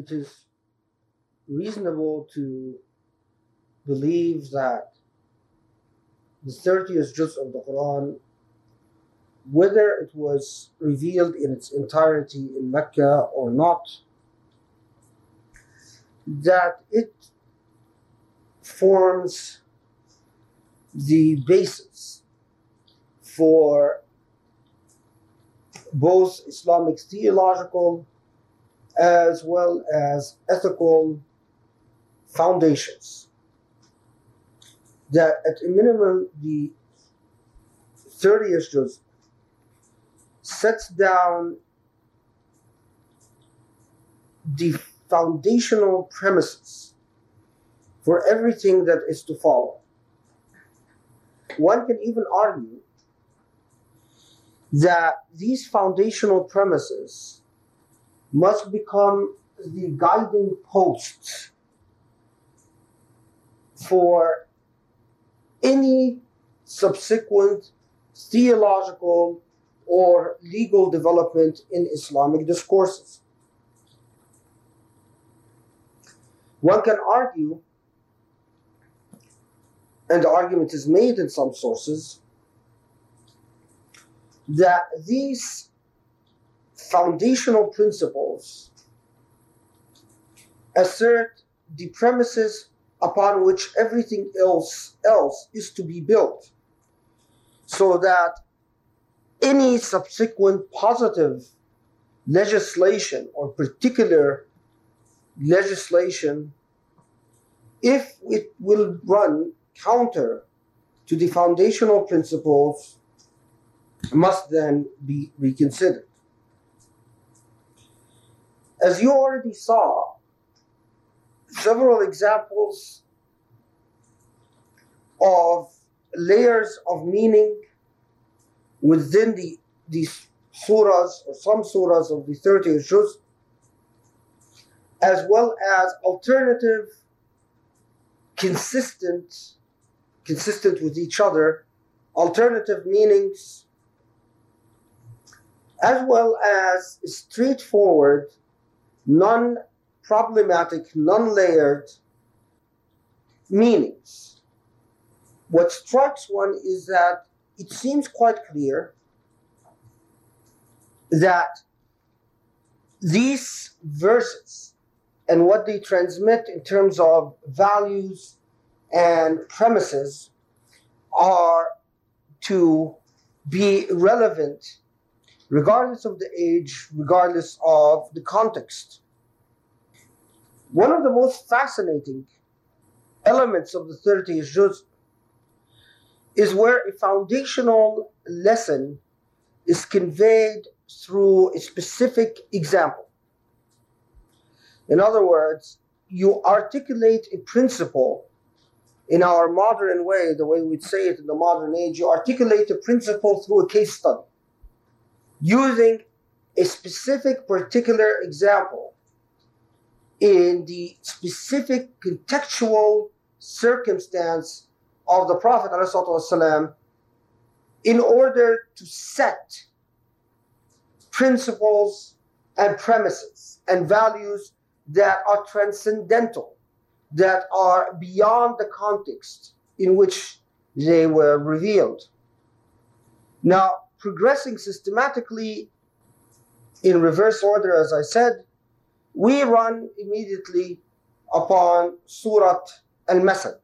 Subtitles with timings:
[0.00, 0.46] it is
[1.46, 2.76] reasonable to
[3.86, 4.92] believe that
[6.42, 8.18] the 30th juz of the Quran,
[9.50, 13.82] whether it was revealed in its entirety in Mecca or not,
[16.26, 17.14] that it
[18.62, 19.60] forms
[20.94, 22.22] the basis
[23.20, 24.00] for
[25.92, 28.06] both Islamic theological
[29.00, 31.18] as well as ethical
[32.28, 33.28] foundations.
[35.12, 36.70] That at a minimum, the
[38.20, 39.00] 30th juz
[40.42, 41.56] sets down
[44.56, 44.72] the
[45.08, 46.94] foundational premises
[48.02, 49.78] for everything that is to follow.
[51.58, 52.78] One can even argue
[54.72, 57.39] that these foundational premises
[58.32, 59.34] must become
[59.64, 61.50] the guiding posts
[63.74, 64.46] for
[65.62, 66.18] any
[66.64, 67.70] subsequent
[68.14, 69.40] theological
[69.86, 73.20] or legal development in Islamic discourses.
[76.60, 77.60] One can argue,
[80.08, 82.20] and the argument is made in some sources,
[84.48, 85.69] that these
[86.90, 88.70] foundational principles
[90.76, 91.42] assert
[91.76, 92.68] the premises
[93.00, 96.50] upon which everything else else is to be built
[97.66, 98.40] so that
[99.42, 101.46] any subsequent positive
[102.26, 104.46] legislation or particular
[105.40, 106.52] legislation
[107.82, 110.42] if it will run counter
[111.06, 112.98] to the foundational principles
[114.12, 116.09] must then be reconsidered
[118.82, 120.14] as you already saw
[121.48, 123.02] several examples
[125.20, 125.72] of
[126.14, 127.60] layers of meaning
[128.80, 129.58] within the
[129.88, 133.18] these surahs or some surahs of the 30th juz
[135.02, 136.86] as well as alternative
[138.36, 139.54] consistent
[140.24, 141.64] consistent with each other
[142.16, 143.66] alternative meanings
[145.82, 148.28] as well as straightforward
[149.10, 149.56] non
[150.02, 151.90] problematic, non layered
[153.48, 154.40] meanings.
[155.48, 157.26] What strikes one is that
[157.58, 158.94] it seems quite clear
[161.10, 161.58] that
[163.00, 164.74] these verses
[165.28, 168.36] and what they transmit in terms of values
[168.92, 170.30] and premises
[171.12, 171.68] are
[172.42, 172.94] to
[173.48, 174.78] be relevant
[175.50, 179.00] regardless of the age, regardless of the context.
[180.72, 182.26] One of the most fascinating
[183.26, 184.84] elements of the 30th juz
[186.36, 188.98] is where a foundational lesson
[189.66, 193.08] is conveyed through a specific example.
[194.88, 195.78] In other words,
[196.08, 198.26] you articulate a principle
[199.08, 202.70] in our modern way, the way we'd say it in the modern age, you articulate
[202.70, 204.22] a principle through a case study
[205.40, 206.00] using
[206.56, 208.92] a specific particular example
[210.20, 213.08] in the specific contextual
[213.38, 214.66] circumstance
[215.08, 216.74] of the Prophet ﷺ
[217.84, 219.64] in order to set
[221.10, 222.16] principles
[222.58, 224.52] and premises and values
[224.88, 226.54] that are transcendental,
[227.12, 230.40] that are beyond the context in which
[230.76, 232.02] they were revealed.
[233.42, 235.68] Now, progressing systematically
[236.82, 238.44] in reverse order, as I said,
[239.14, 240.78] we run immediately
[241.32, 242.62] upon Surat
[243.08, 243.60] Al Masad.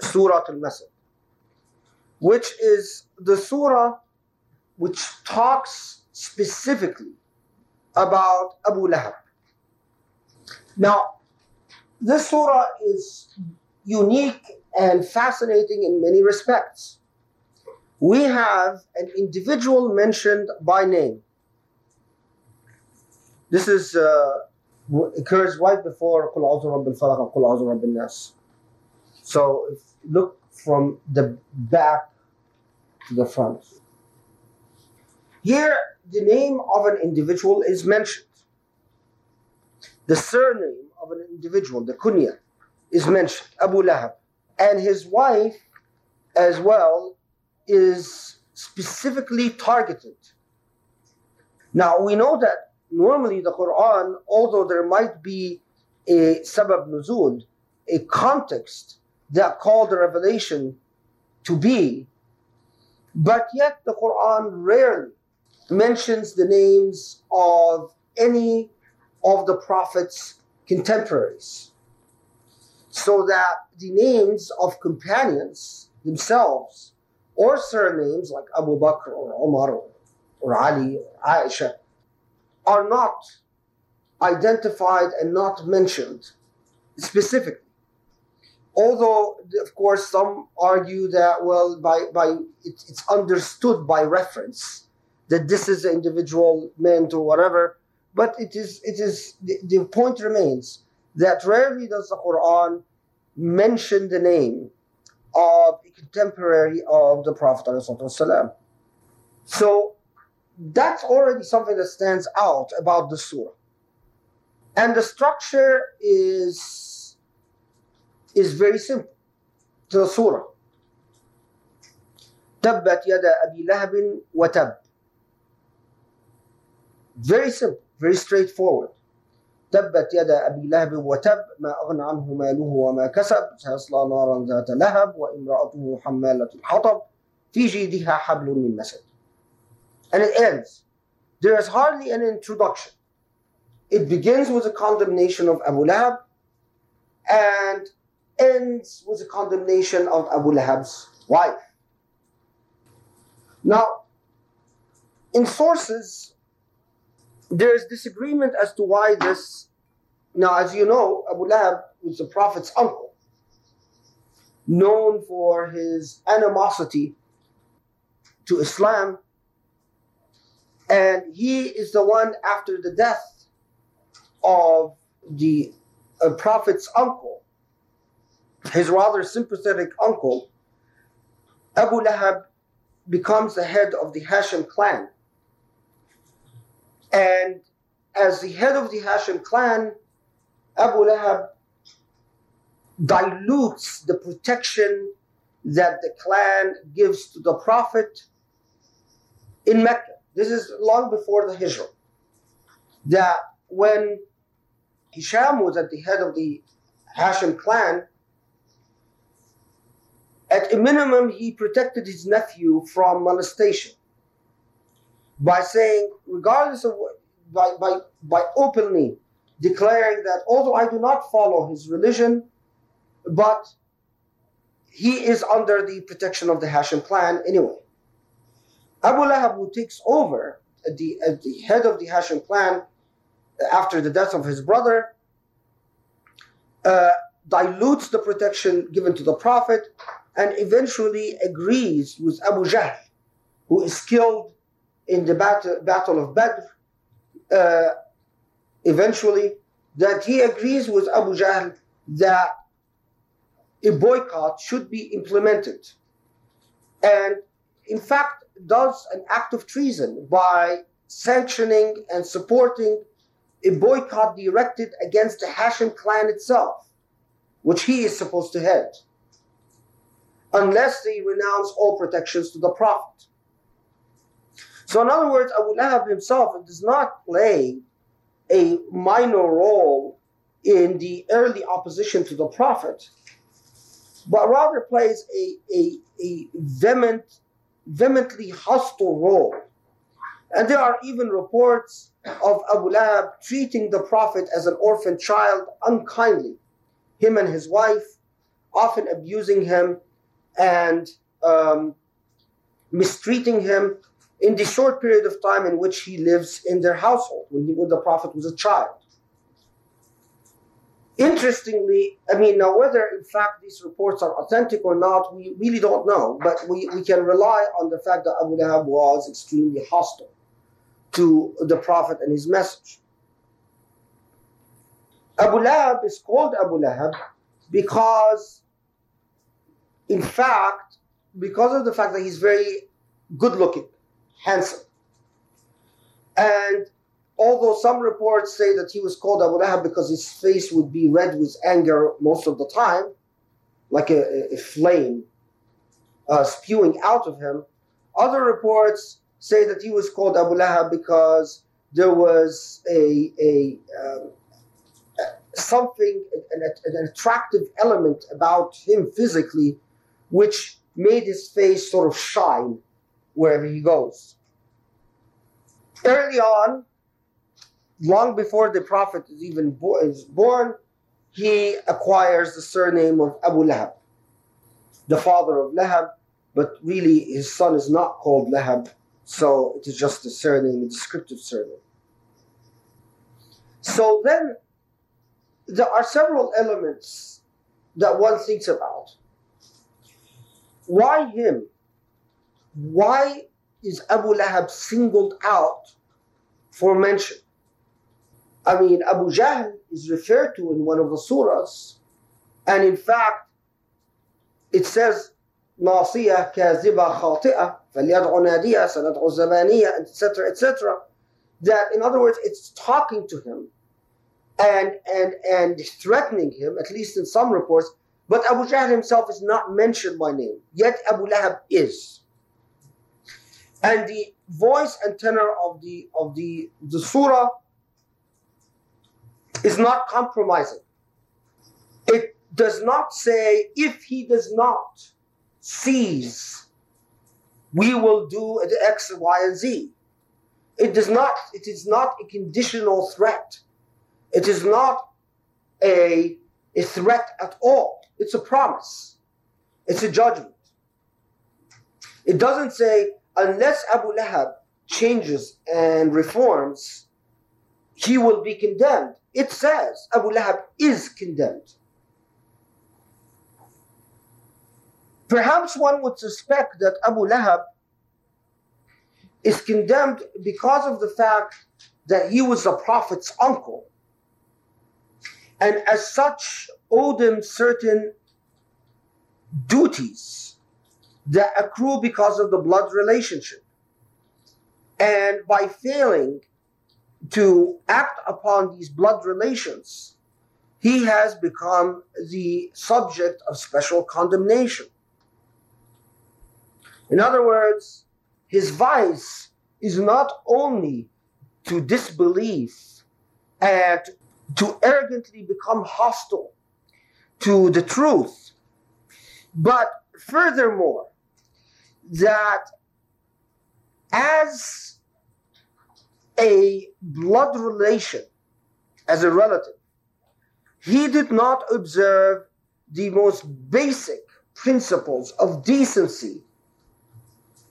[0.00, 0.90] Surat Al Masad,
[2.18, 3.96] which is the surah
[4.76, 7.12] which talks specifically
[7.94, 9.14] about Abu Lahab.
[10.76, 11.20] Now,
[12.00, 13.38] this surah is
[13.84, 14.42] unique
[14.78, 16.98] and fascinating in many respects
[18.04, 21.22] we have an individual mentioned by name.
[23.48, 24.40] This is uh,
[25.16, 28.34] occurs right before A'udhu Rabbil Falaq and Qul A'udhu Rabbil Nas.
[29.22, 29.68] So
[30.16, 32.10] look from the back
[33.08, 33.64] to the front.
[35.42, 35.74] Here,
[36.12, 38.26] the name of an individual is mentioned.
[40.08, 42.36] The surname of an individual, the kunya,
[42.90, 44.12] is mentioned, Abu Lahab.
[44.58, 45.56] And his wife
[46.36, 47.13] as well
[47.66, 50.16] is specifically targeted.
[51.72, 55.60] Now we know that normally the Quran, although there might be
[56.06, 57.42] a sabab nuzul,
[57.88, 58.98] a context
[59.30, 60.76] that called the revelation
[61.44, 62.06] to be,
[63.14, 65.12] but yet the Quran rarely
[65.70, 68.70] mentions the names of any
[69.24, 71.70] of the Prophet's contemporaries.
[72.90, 76.92] So that the names of companions themselves,
[77.36, 79.80] or surnames like Abu Bakr or Omar
[80.40, 81.74] or Ali or Aisha,
[82.66, 83.16] are not
[84.22, 86.30] identified and not mentioned
[86.96, 87.60] specifically.
[88.76, 94.86] Although, of course, some argue that, well, by, by it's understood by reference
[95.28, 97.78] that this is the individual meant or whatever,
[98.14, 100.80] but it is, it is the, the point remains
[101.16, 102.82] that rarely does the Quran
[103.36, 104.70] mention the name
[105.35, 107.81] of a contemporary of the Prophet.
[109.45, 109.95] So
[110.57, 113.51] that's already something that stands out about the surah.
[114.75, 117.17] And the structure is,
[118.35, 119.11] is very simple
[119.89, 120.45] to the surah.
[122.61, 124.75] تبت يد أبي لهب وتب.
[127.17, 128.89] Very simple, very straightforward.
[129.74, 135.14] تبت يد أبي لهب وتب ما أغنى عنه ماله وما كسب سيصلى نارا ذات لهب
[135.16, 137.02] وامرأته حمالة الحطب
[137.52, 139.00] في جيدها حبل من مسد.
[140.12, 140.84] And it ends.
[141.40, 142.92] There is hardly an introduction.
[143.90, 146.18] It begins with a condemnation of Abu Lahab
[147.28, 147.88] and
[148.38, 151.62] ends with a condemnation of Abu Lahab's wife.
[153.64, 153.86] Now,
[155.32, 156.33] in sources,
[157.58, 159.68] there is disagreement as to why this.
[160.34, 163.12] Now, as you know, Abu Lahab was the Prophet's uncle,
[164.66, 167.14] known for his animosity
[168.46, 169.18] to Islam,
[170.90, 173.46] and he is the one after the death
[174.42, 174.96] of
[175.30, 175.72] the
[176.20, 177.42] uh, Prophet's uncle,
[178.72, 180.50] his rather sympathetic uncle,
[181.76, 182.42] Abu Lahab
[183.08, 185.08] becomes the head of the Hashim clan
[187.14, 187.60] and
[188.16, 189.92] as the head of the Hashim clan,
[190.76, 191.48] Abu Lahab
[193.04, 195.12] dilutes the protection
[195.64, 198.24] that the clan gives to the Prophet
[199.64, 200.12] in Mecca.
[200.34, 201.86] This is long before the Hijrah.
[203.06, 203.38] That
[203.68, 204.18] when
[205.12, 206.62] Hisham was at the head of the
[207.16, 208.06] Hashim clan,
[210.50, 213.92] at a minimum, he protected his nephew from molestation
[215.40, 217.20] by saying, regardless of what,
[217.52, 219.16] by, by, by openly
[219.60, 222.44] declaring that although I do not follow his religion,
[223.26, 223.66] but
[224.90, 227.76] he is under the protection of the Hashim clan anyway.
[229.02, 232.82] Abu Lahab, who takes over at the, at the head of the Hashim clan
[233.72, 235.14] after the death of his brother,
[236.84, 237.10] uh,
[237.48, 239.94] dilutes the protection given to the Prophet
[240.36, 242.96] and eventually agrees with Abu Jahl,
[243.68, 244.52] who is killed
[245.08, 246.62] in the battle, battle of Badr,
[247.54, 247.94] uh,
[248.84, 249.52] eventually,
[249.96, 251.74] that he agrees with Abu Jahl
[252.08, 252.50] that
[253.84, 255.86] a boycott should be implemented.
[257.02, 257.36] And
[257.86, 263.02] in fact, does an act of treason by sanctioning and supporting
[263.64, 266.88] a boycott directed against the Hashim clan itself,
[267.62, 268.92] which he is supposed to head,
[270.52, 273.26] unless they renounce all protections to the Prophet.
[274.86, 277.78] So, in other words, Abu Lahab himself does not play
[278.50, 280.18] a minor role
[280.64, 283.08] in the early opposition to the Prophet,
[284.28, 287.40] but rather plays a, a, a vehement,
[287.86, 289.54] vehemently hostile role.
[290.56, 295.64] And there are even reports of Abu Lahab treating the Prophet as an orphan child
[295.86, 296.56] unkindly,
[297.18, 298.04] him and his wife,
[298.72, 299.98] often abusing him
[300.58, 301.10] and
[301.42, 301.94] um,
[302.92, 303.96] mistreating him
[304.44, 307.72] in the short period of time in which he lives in their household, when, he,
[307.72, 308.96] when the Prophet was a child.
[311.16, 315.80] Interestingly, I mean, now whether in fact these reports are authentic or not, we really
[315.80, 319.82] don't know, but we, we can rely on the fact that Abu Lahab was extremely
[319.90, 320.30] hostile
[321.12, 322.98] to the Prophet and his message.
[325.38, 327.12] Abu Lahab is called Abu Lahab
[327.70, 328.60] because,
[330.10, 330.98] in fact,
[331.38, 332.82] because of the fact that he's very
[333.38, 333.88] good looking
[334.44, 334.80] handsome.
[336.36, 336.86] And
[337.38, 341.08] although some reports say that he was called Abu Lahab because his face would be
[341.08, 343.04] red with anger most of the time,
[343.90, 345.24] like a, a flame
[346.28, 347.64] uh, spewing out of him,
[348.16, 354.30] other reports say that he was called Abu Lahab because there was a, a um,
[355.54, 359.76] something, an, an attractive element about him physically,
[360.30, 362.78] which made his face sort of shine
[363.34, 364.36] wherever he goes.
[366.04, 366.84] Early on,
[368.00, 370.74] long before the Prophet is even bo- is born,
[371.32, 373.92] he acquires the surname of Abu Lahab,
[375.08, 376.10] the father of Lahab,
[376.54, 378.90] but really his son is not called Lahab,
[379.24, 381.78] so it is just a surname, a descriptive surname.
[383.80, 384.56] So then
[385.66, 387.40] there are several elements
[387.96, 389.16] that one thinks about.
[390.86, 391.66] Why him?
[392.75, 393.43] Why
[393.83, 395.93] is Abu Lahab singled out
[396.71, 397.37] for mention?
[398.65, 401.95] I mean, Abu Jahl is referred to in one of the surahs,
[402.67, 403.49] and in fact,
[404.71, 405.31] it says,
[405.81, 410.97] ناصية كاذبة خاطئة فليدعو نادية سندعو الزبانية etc etc
[411.61, 413.67] that in other words it's talking to him
[414.59, 417.91] and and and threatening him at least in some reports
[418.27, 422.19] but Abu Jahl himself is not mentioned by name yet Abu Lahab is
[423.84, 427.48] and the voice and tenor of the of the the surah
[429.62, 430.80] is not compromising.
[432.08, 435.02] It does not say if he does not
[435.60, 436.66] seize,
[437.72, 439.90] we will do X, Y, and Z.
[440.78, 443.58] It does not, it is not a conditional threat.
[444.32, 445.08] It is not
[445.82, 446.36] a,
[446.74, 448.00] a threat at all.
[448.18, 449.16] It's a promise.
[449.86, 450.54] It's a judgment.
[452.24, 454.52] It doesn't say unless Abu Lahab
[454.86, 457.08] changes and reforms,
[457.94, 459.14] he will be condemned.
[459.32, 461.74] It says Abu Lahab is condemned.
[465.28, 467.62] Perhaps one would suspect that Abu Lahab
[469.42, 471.56] is condemned because of the fact
[472.06, 473.86] that he was the Prophet's uncle,
[475.60, 478.12] and as such owed him certain
[479.66, 480.53] duties
[481.26, 483.64] that accrue because of the blood relationship.
[485.00, 486.40] And by failing
[487.30, 490.16] to act upon these blood relations,
[490.80, 494.86] he has become the subject of special condemnation.
[497.10, 498.04] In other words,
[498.48, 499.50] his vice
[499.80, 501.08] is not only
[501.64, 502.74] to disbelieve
[503.60, 504.00] and
[504.56, 506.52] to arrogantly become hostile
[507.40, 508.52] to the truth,
[509.54, 509.88] but
[510.18, 511.08] furthermore,
[512.12, 512.64] that
[514.12, 514.98] as
[516.38, 518.22] a blood relation,
[519.08, 519.74] as a relative,
[520.80, 522.44] he did not observe
[522.92, 524.20] the most basic
[524.54, 526.42] principles of decency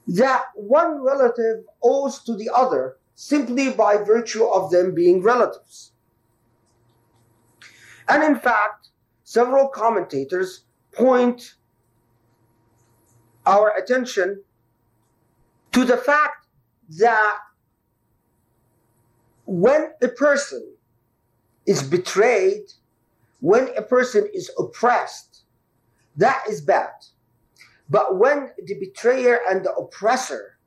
[0.07, 5.93] that one relative owes to the other simply by virtue of them being relatives.
[8.09, 8.89] And in fact,
[9.23, 11.55] several commentators point
[13.45, 14.41] our attention
[15.71, 16.47] to the fact
[16.97, 17.37] that
[19.45, 20.75] when a person
[21.65, 22.71] is betrayed,
[23.39, 25.43] when a person is oppressed,
[26.17, 26.91] that is bad.
[27.89, 30.57] But when the betrayer and the oppressor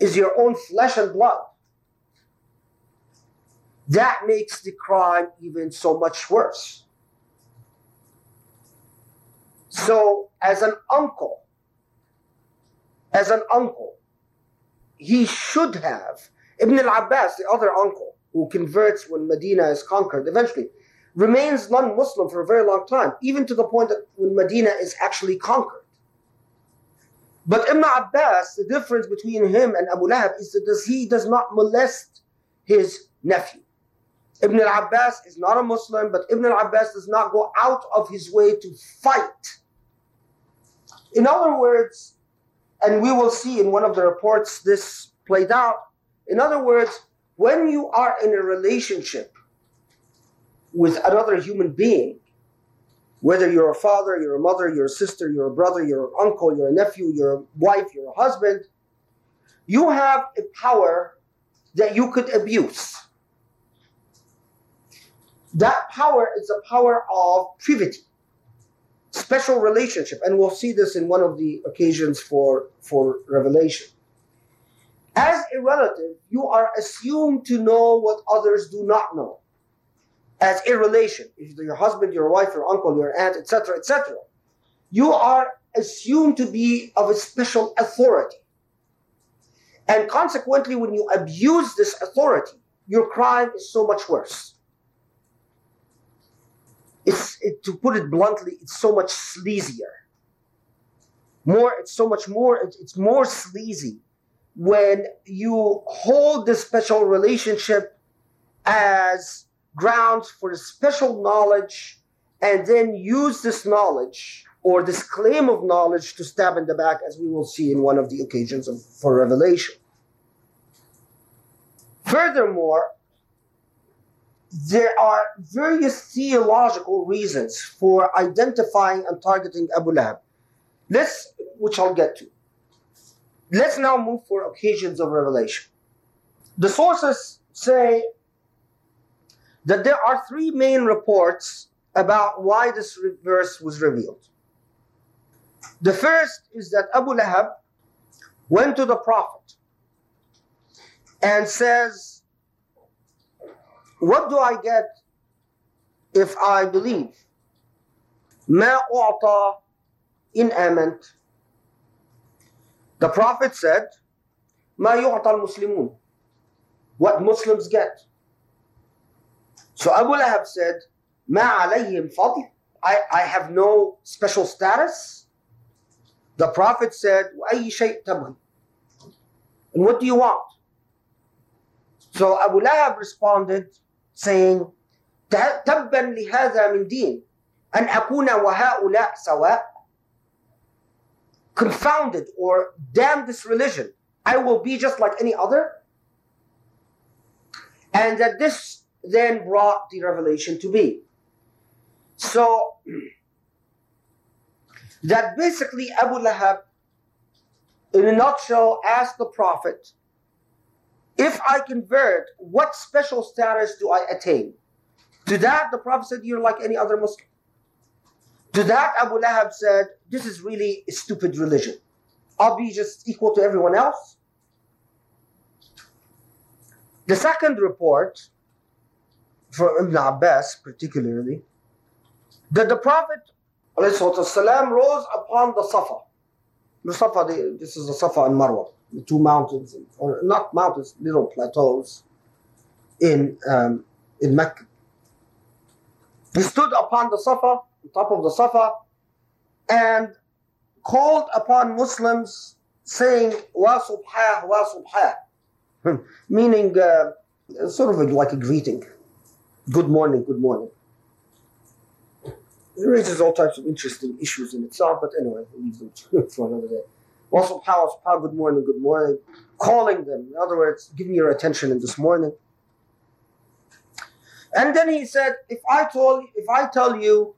[0.00, 1.42] is your own flesh and blood,
[3.88, 6.84] that makes the crime even so much worse.
[9.68, 11.43] So, as an uncle,
[13.14, 13.96] as an uncle,
[14.98, 16.28] he should have
[16.60, 20.68] Ibn al-Abbas, the other uncle, who converts when Medina is conquered eventually,
[21.14, 24.94] remains non-Muslim for a very long time, even to the point that when Medina is
[25.02, 25.82] actually conquered.
[27.46, 31.54] But Ibn Abbas, the difference between him and Abu Lahab is that he does not
[31.54, 32.22] molest
[32.64, 33.60] his nephew.
[34.42, 38.32] Ibn al-Abbas is not a Muslim, but Ibn al-Abbas does not go out of his
[38.32, 39.58] way to fight.
[41.12, 42.14] In other words,
[42.86, 45.76] and we will see in one of the reports this played out,
[46.28, 49.32] in other words, when you are in a relationship
[50.72, 52.18] with another human being,
[53.20, 56.12] whether you're a father, you're a mother, you're a sister, you're a brother, you're an
[56.20, 58.64] uncle, you're a nephew, you're a wife, you're a husband,
[59.66, 61.16] you have a power
[61.74, 62.96] that you could abuse.
[65.54, 68.00] That power is the power of privity,
[69.14, 73.86] special relationship, and we'll see this in one of the occasions for, for revelation.
[75.16, 79.38] As a relative, you are assumed to know what others do not know.
[80.40, 84.16] As a relation, if your husband, your wife, your uncle, your aunt, etc., etc.,
[84.90, 88.36] you are assumed to be of a special authority.
[89.86, 94.53] And consequently, when you abuse this authority, your crime is so much worse.
[97.06, 99.92] It's it, to put it bluntly, it's so much sleazier.
[101.44, 102.56] More, it's so much more.
[102.56, 103.98] It's, it's more sleazy
[104.56, 107.98] when you hold this special relationship
[108.64, 109.46] as
[109.76, 111.98] grounds for special knowledge
[112.40, 116.98] and then use this knowledge or this claim of knowledge to stab in the back,
[117.06, 119.74] as we will see in one of the occasions of, for revelation.
[122.06, 122.92] Furthermore,
[124.54, 130.18] there are various theological reasons for identifying and targeting Abu Lahab.
[130.88, 132.30] Let's, which I'll get to.
[133.50, 135.70] Let's now move for occasions of revelation.
[136.56, 138.04] The sources say
[139.64, 144.28] that there are three main reports about why this verse was revealed.
[145.82, 147.54] The first is that Abu Lahab
[148.48, 149.54] went to the Prophet
[151.22, 152.13] and says,
[154.03, 154.89] What do I get
[156.13, 157.13] if I believe?
[158.49, 159.57] ما أعطى
[160.37, 161.05] إن آمنت
[162.99, 163.87] The Prophet said,
[164.77, 165.95] ما يعطى المسلمون
[166.97, 168.01] What Muslims get.
[169.75, 170.81] So Abu Lahab said,
[171.29, 172.49] ما عليهم فضل
[172.81, 175.27] I, I have no special status.
[176.37, 178.35] The Prophet said, وأي شيء تبغي
[179.73, 180.41] And what do you want?
[182.11, 183.67] So Abu Lahab responded
[184.13, 184.71] saying,
[185.29, 187.23] تبا لهذا من دين
[187.75, 189.65] أن أكون وهؤلاء سواء
[191.55, 193.91] confounded or damn this religion.
[194.25, 195.73] I will be just like any other.
[197.93, 201.01] And that this then brought the revelation to be.
[202.15, 202.75] So,
[205.03, 206.59] that basically Abu Lahab,
[207.93, 209.91] in a nutshell, asked the Prophet,
[211.17, 214.53] if I convert, what special status do I attain?
[215.25, 217.27] To that, the Prophet said, You're like any other Muslim.
[218.53, 221.75] To that, Abu Lahab said, This is really a stupid religion.
[222.39, 224.17] I'll be just equal to everyone else.
[227.07, 228.29] The second report,
[229.51, 231.41] from Ibn Abbas particularly,
[232.51, 233.19] that the Prophet
[233.77, 235.99] والسلام, rose upon the Safa.
[236.85, 237.25] The Safa,
[237.59, 242.04] this is the Safa and Marwa, the two mountains, or not mountains, little plateaus
[243.00, 243.84] in, um,
[244.20, 244.64] in Mecca.
[246.34, 248.72] He stood upon the Safa, on top of the Safa,
[249.68, 250.14] and
[250.82, 257.10] called upon Muslims saying, Wa subhah, wa subhah, meaning uh,
[257.68, 258.84] sort of like a greeting.
[259.70, 260.70] Good morning, good morning.
[262.76, 266.48] It raises all types of interesting issues in itself, but anyway, we'll leave them for
[266.48, 266.82] another day.
[267.34, 269.18] Also, power, power, good morning, good morning.
[269.58, 272.32] Calling them, in other words, giving your attention in this morning.
[274.54, 277.34] And then he said, if I told if I tell you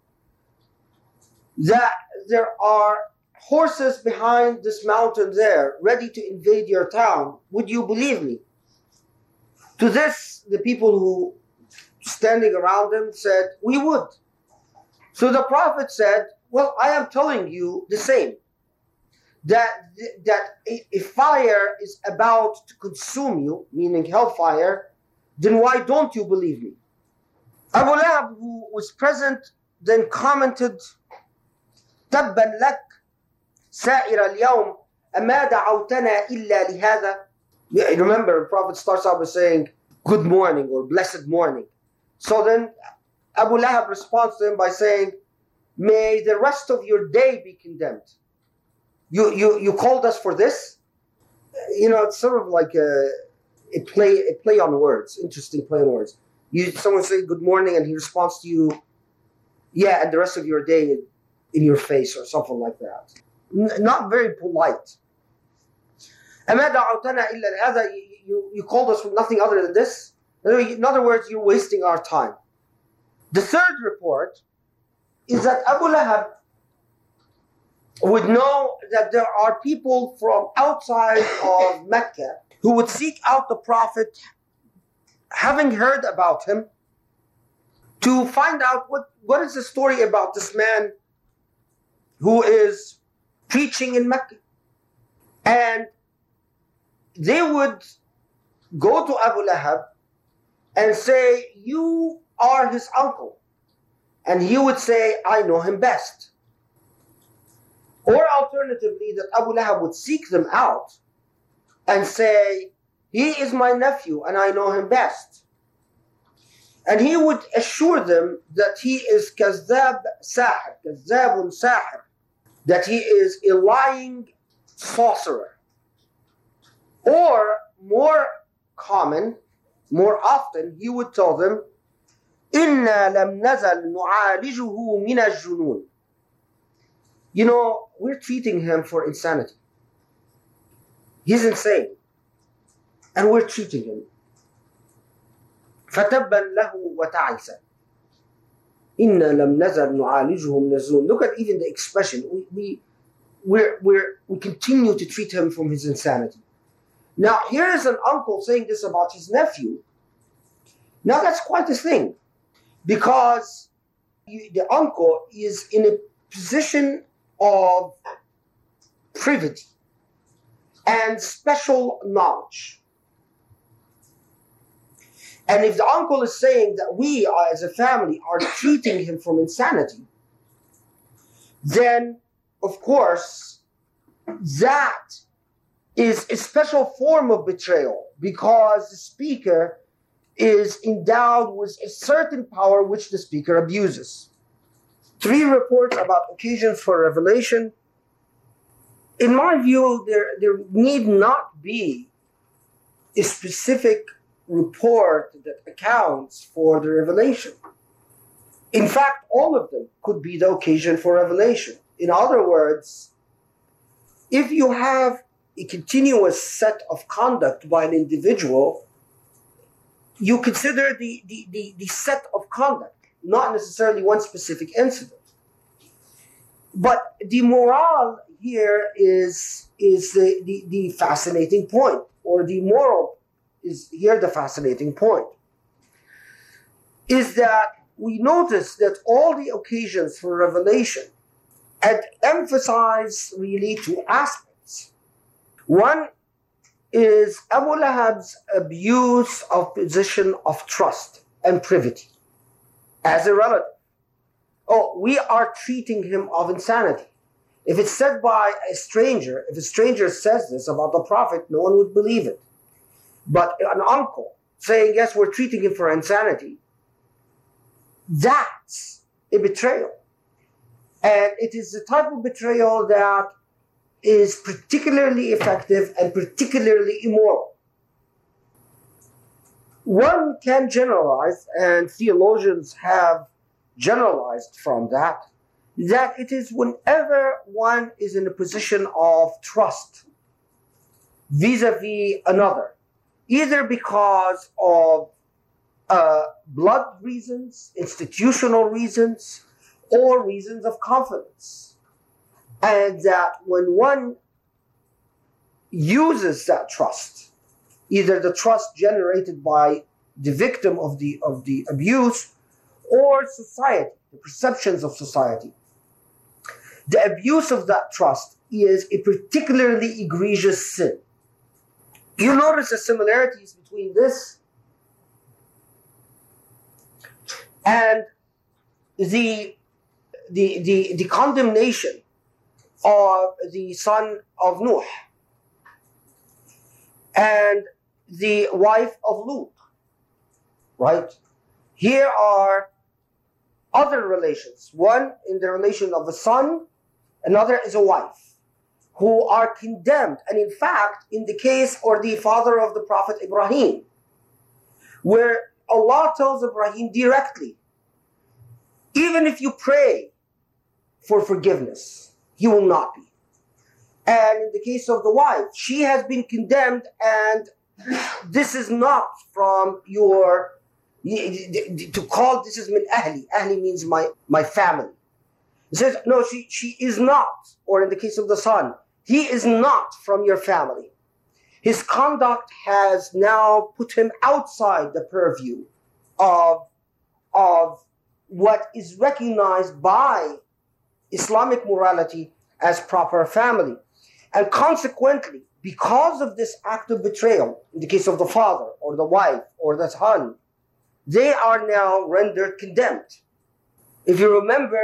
[1.56, 1.92] that
[2.28, 2.98] there are
[3.38, 8.40] horses behind this mountain there, ready to invade your town, would you believe me?
[9.78, 11.32] To this, the people who
[12.02, 14.08] standing around him said, We would.
[15.14, 18.34] So the Prophet said, Well, I am telling you the same
[19.45, 19.69] That,
[20.25, 24.91] that if fire is about to consume you, meaning hellfire,
[25.37, 26.73] then why don't you believe me?
[27.73, 29.39] Abu Lahab, who was present,
[29.81, 30.79] then commented,
[32.11, 32.79] تبا لك
[33.71, 34.77] سائر اليوم
[35.17, 37.31] أما دعوتنا إلا لهذا
[37.71, 39.69] yeah, remember, the Prophet starts out by saying,
[40.03, 41.65] Good morning or blessed morning.
[42.17, 42.71] So then
[43.37, 45.11] Abu Lahab responds to him by saying,
[45.77, 48.01] May the rest of your day be condemned.
[49.10, 50.78] You, you, you called us for this?
[51.54, 53.10] Uh, you know, it's sort of like a,
[53.74, 56.16] a play a play on words, interesting play on words.
[56.50, 58.82] You someone say good morning and he responds to you,
[59.72, 60.96] yeah, and the rest of your day
[61.54, 63.14] in your face or something like that.
[63.56, 64.96] N- not very polite.
[66.48, 70.12] You, you called us for nothing other than this?
[70.44, 72.34] In other words, you're wasting our time.
[73.32, 74.40] The third report
[75.26, 76.26] is that Abu Lahab
[78.02, 83.56] would know that there are people from outside of Mecca who would seek out the
[83.56, 84.18] Prophet,
[85.32, 86.66] having heard about him,
[88.00, 90.92] to find out what, what is the story about this man
[92.20, 92.98] who is
[93.48, 94.36] preaching in Mecca.
[95.44, 95.86] And
[97.18, 97.84] they would
[98.78, 99.84] go to Abu Lahab
[100.76, 103.38] and say, You are his uncle.
[104.26, 106.30] And he would say, I know him best.
[108.05, 110.91] Or alternatively, that Abu Lahab would seek them out
[111.87, 112.71] and say,
[113.11, 115.45] He is my nephew and I know him best.
[116.87, 122.01] And he would assure them that he is kazab sahir, kazabun sahir,
[122.65, 124.29] that he is a lying
[124.65, 125.57] sorcerer.
[127.03, 128.25] Or more
[128.75, 129.35] common,
[129.91, 131.63] more often, he would tell them,
[132.53, 135.83] إنا لم نزل نعالجه من الجنون.
[137.35, 139.55] You know, we're treating him for insanity.
[141.25, 141.95] He's insane.
[143.15, 144.01] And we're treating him.
[145.91, 147.59] فتبا له وتعسا.
[148.99, 151.07] إنا لم نزل نعالجه من الجنون.
[151.07, 152.23] Look at even the expression.
[152.31, 152.79] We, we,
[153.43, 156.39] we're, we're, we continue to treat him from his insanity.
[157.17, 159.83] Now, here is an uncle saying this about his nephew.
[161.03, 162.15] Now, that's quite a thing
[162.85, 163.69] because
[164.27, 165.97] the uncle is in a
[166.29, 167.03] position
[167.40, 167.94] of
[169.14, 169.64] privity
[170.86, 172.80] and special knowledge.
[175.48, 179.18] And if the uncle is saying that we, uh, as a family, are treating him
[179.18, 180.02] from insanity,
[181.62, 182.18] then,
[182.62, 183.60] of course,
[184.58, 185.20] that
[185.94, 189.78] is a special form of betrayal because the speaker
[190.36, 194.30] is endowed with a certain power which the speaker abuses.
[195.26, 197.72] Three reports about occasions for revelation.
[199.18, 202.08] In my view, there, there need not be
[203.16, 204.06] a specific
[204.46, 207.54] report that accounts for the revelation.
[208.72, 211.76] In fact, all of them could be the occasion for revelation.
[211.98, 213.10] In other words,
[214.30, 215.24] if you have
[215.58, 218.86] a continuous set of conduct by an individual,
[220.20, 225.15] you consider the, the, the, the set of conduct, not necessarily one specific incident.
[226.76, 233.16] But the morale here is, is the, the, the fascinating point, or the moral
[233.64, 235.26] is here the fascinating point.
[237.08, 241.04] Is that we notice that all the occasions for revelation
[241.80, 244.92] had emphasized really two aspects.
[245.66, 246.08] One
[246.92, 252.08] is Abu Lahab's abuse of position of trust and privity
[253.02, 253.75] as a relative.
[254.68, 257.04] Oh, we are treating him of insanity.
[257.64, 261.60] If it's said by a stranger, if a stranger says this about the Prophet, no
[261.60, 262.40] one would believe it.
[263.26, 266.58] But an uncle saying, yes, we're treating him for insanity,
[268.08, 269.02] that's
[269.32, 269.90] a betrayal.
[271.02, 273.26] And it is the type of betrayal that
[274.02, 277.54] is particularly effective and particularly immoral.
[279.84, 283.26] One can generalize, and theologians have
[283.76, 285.26] generalized from that,
[285.76, 290.04] that it is whenever one is in a position of trust
[291.30, 292.74] vis a vis another,
[293.28, 295.10] either because of
[295.88, 299.44] uh, blood reasons, institutional reasons,
[299.90, 301.76] or reasons of confidence.
[302.62, 304.16] And that when one
[305.70, 307.32] uses that trust,
[307.90, 309.84] either the trust generated by
[310.16, 312.32] the victim of the of the abuse
[312.90, 315.52] or society, the perceptions of society,
[316.88, 320.98] the abuse of that trust is a particularly egregious sin.
[322.18, 324.38] You notice the similarities between this
[327.64, 328.04] and
[328.96, 329.56] the
[330.30, 332.02] the the, the condemnation
[332.84, 334.82] of the son of Nuh
[337.14, 337.64] and
[338.08, 339.50] the wife of Lut.
[340.78, 341.10] Right?
[341.74, 342.70] Here are
[343.76, 344.70] other relations.
[344.72, 346.66] One in the relation of a son,
[347.24, 348.34] another is a wife,
[348.94, 350.18] who are condemned.
[350.28, 353.82] And in fact, in the case or the father of the Prophet Ibrahim,
[355.02, 357.56] where Allah tells Ibrahim directly,
[358.94, 360.12] even if you pray
[361.06, 363.02] for forgiveness, he will not be.
[364.06, 367.48] And in the case of the wife, she has been condemned, and
[368.24, 370.52] this is not from your
[371.06, 373.26] to call this is min ahli.
[373.34, 374.90] Ahli means my my family.
[375.70, 377.48] It says no, she she is not.
[377.66, 380.90] Or in the case of the son, he is not from your family.
[381.62, 385.64] His conduct has now put him outside the purview
[386.18, 386.66] of
[387.34, 387.84] of
[388.28, 390.36] what is recognized by
[391.12, 393.76] Islamic morality as proper family.
[394.34, 398.96] And consequently, because of this act of betrayal, in the case of the father or
[398.96, 400.34] the wife or the son,
[401.06, 403.10] they are now rendered condemned.
[404.04, 404.80] If you remember,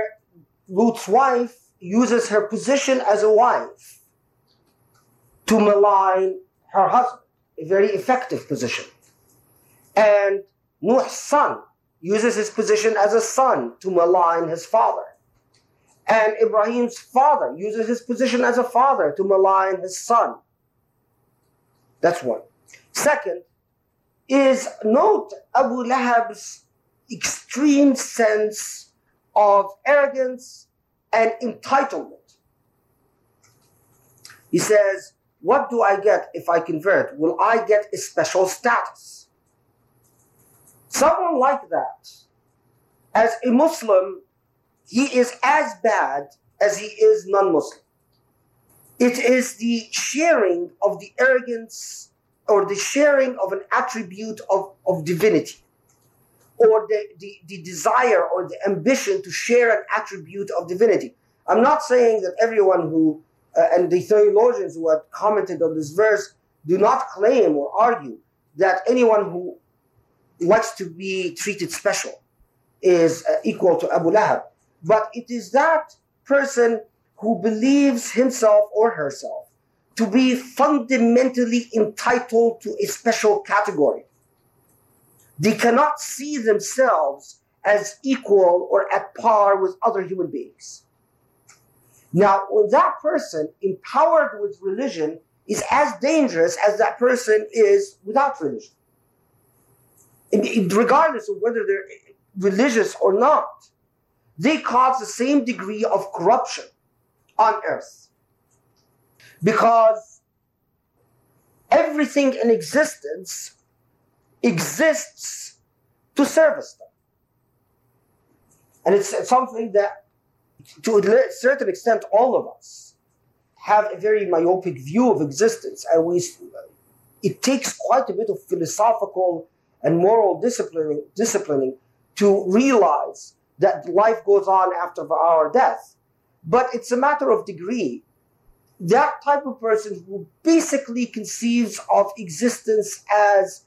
[0.69, 4.01] Lut's wife uses her position as a wife
[5.47, 6.39] to malign
[6.73, 7.23] her husband,
[7.59, 8.85] a very effective position.
[9.97, 10.43] And
[10.81, 11.59] Nuh's son
[12.01, 15.03] uses his position as a son to malign his father.
[16.07, 20.37] And Ibrahim's father uses his position as a father to malign his son.
[22.01, 22.41] That's one.
[22.93, 23.43] Second
[24.29, 26.65] is note Abu Lahab's
[27.11, 28.91] extreme sense
[29.35, 30.69] of arrogance
[31.13, 32.37] and entitlement.
[34.51, 37.19] He says, What do I get if I convert?
[37.19, 39.29] Will I get a special status?
[40.89, 42.11] Someone like that,
[43.15, 44.23] as a Muslim,
[44.87, 46.29] he is as bad
[46.61, 47.81] as he is non Muslim.
[48.99, 52.12] It is the sharing of the arrogance
[52.49, 55.57] or the sharing of an attribute of, of divinity
[56.59, 61.15] or the, the, the desire or the ambition to share an attribute of divinity.
[61.47, 63.23] I'm not saying that everyone who,
[63.57, 66.35] uh, and the theologians who have commented on this verse,
[66.67, 68.19] do not claim or argue
[68.57, 69.57] that anyone who
[70.41, 72.23] wants to be treated special
[72.81, 74.43] is uh, equal to Abu Lahab.
[74.85, 76.81] But it is that person
[77.17, 79.42] who believes himself or herself
[79.97, 84.05] to be fundamentally entitled to a special category.
[85.39, 90.85] They cannot see themselves as equal or at par with other human beings.
[92.13, 98.41] Now, when that person empowered with religion is as dangerous as that person is without
[98.41, 98.75] religion
[100.33, 101.87] regardless of whether they're
[102.39, 103.69] religious or not,
[104.39, 106.65] they cause the same degree of corruption
[107.39, 108.09] on earth.
[109.43, 110.21] Because
[111.71, 113.57] everything in existence
[114.43, 115.57] exists
[116.15, 116.89] to service them.
[118.85, 120.05] And it's something that,
[120.83, 122.95] to a certain extent, all of us
[123.57, 125.87] have a very myopic view of existence.
[125.93, 126.23] And we,
[127.23, 129.49] it takes quite a bit of philosophical
[129.83, 131.77] and moral disciplining, disciplining
[132.17, 135.95] to realize that life goes on after our death.
[136.45, 138.03] But it's a matter of degree.
[138.85, 143.65] That type of person who basically conceives of existence as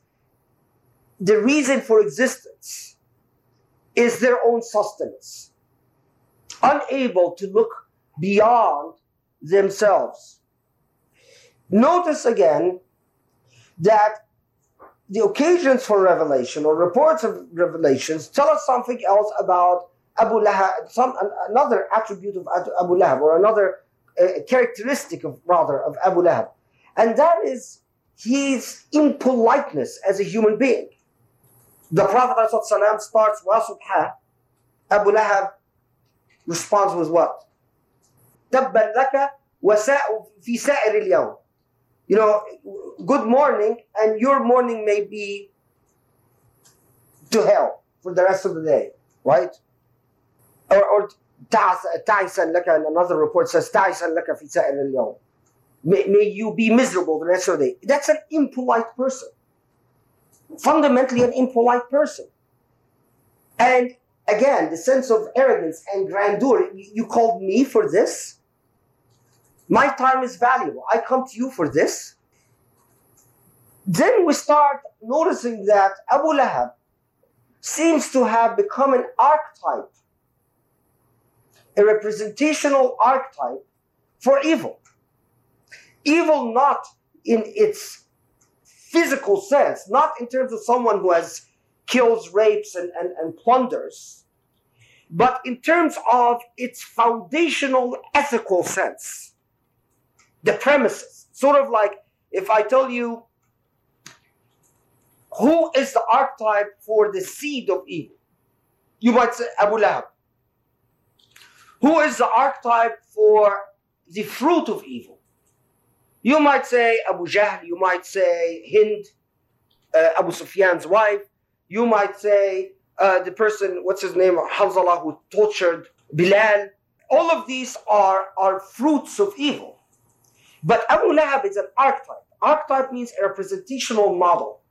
[1.21, 2.97] the reason for existence
[3.95, 5.51] is their own sustenance,
[6.61, 7.87] unable to look
[8.19, 8.95] beyond
[9.41, 10.41] themselves.
[11.69, 12.81] Notice again
[13.77, 14.25] that
[15.09, 20.91] the occasions for revelation or reports of revelations tell us something else about Abu Lahab,
[20.91, 21.13] some
[21.49, 22.45] another attribute of
[22.81, 23.77] Abu Lahab, or another
[24.20, 26.50] uh, characteristic of rather of Abu Lahab,
[26.96, 27.80] and that is
[28.18, 30.88] his impoliteness as a human being.
[31.92, 34.12] The Prophet ﷺ starts wa subha.
[34.90, 35.50] Abu Lahab
[36.46, 37.44] responds with what?
[38.52, 39.30] تبا لك
[39.62, 41.36] وساء في سائر اليوم
[42.10, 42.42] you know,
[43.06, 45.48] good morning, and your morning may be
[47.30, 48.90] to hell for the rest of the day,
[49.22, 49.54] right?
[50.70, 51.08] Or, or
[51.50, 55.16] تعسا لك, another report says تعسا لك في سائر اليوم.
[55.82, 57.76] May, may you be miserable the rest of the day.
[57.82, 59.28] That's an impolite person.
[60.58, 62.26] Fundamentally, an impolite person.
[63.58, 63.96] And
[64.28, 66.70] again, the sense of arrogance and grandeur.
[66.74, 68.36] You called me for this?
[69.68, 70.84] My time is valuable.
[70.92, 72.16] I come to you for this.
[73.86, 76.72] Then we start noticing that Abu Lahab
[77.60, 79.90] seems to have become an archetype,
[81.77, 83.65] a representational archetype
[84.19, 84.79] for evil.
[86.03, 86.85] Evil not
[87.25, 88.03] in its
[88.63, 91.47] physical sense, not in terms of someone who has
[91.87, 94.23] kills, rapes, and, and, and plunders,
[95.09, 99.33] but in terms of its foundational ethical sense
[100.45, 101.27] the premises.
[101.33, 101.95] Sort of like
[102.31, 103.23] if I tell you
[105.37, 108.15] who is the archetype for the seed of evil,
[108.99, 110.05] you might say Abu Lahab.
[111.81, 113.59] Who is the archetype for
[114.09, 115.19] the fruit of evil?
[116.21, 119.05] You might say Abu Jahl, you might say Hind,
[119.93, 121.21] uh, Abu Sufyan's wife,
[121.67, 126.69] you might say uh, the person, what's his name, Hanzala, who tortured Bilal.
[127.11, 129.79] All of these are, are fruits of evil.
[130.63, 132.25] But Abu Lahab is an archetype.
[132.41, 134.61] Archetype means a representational model.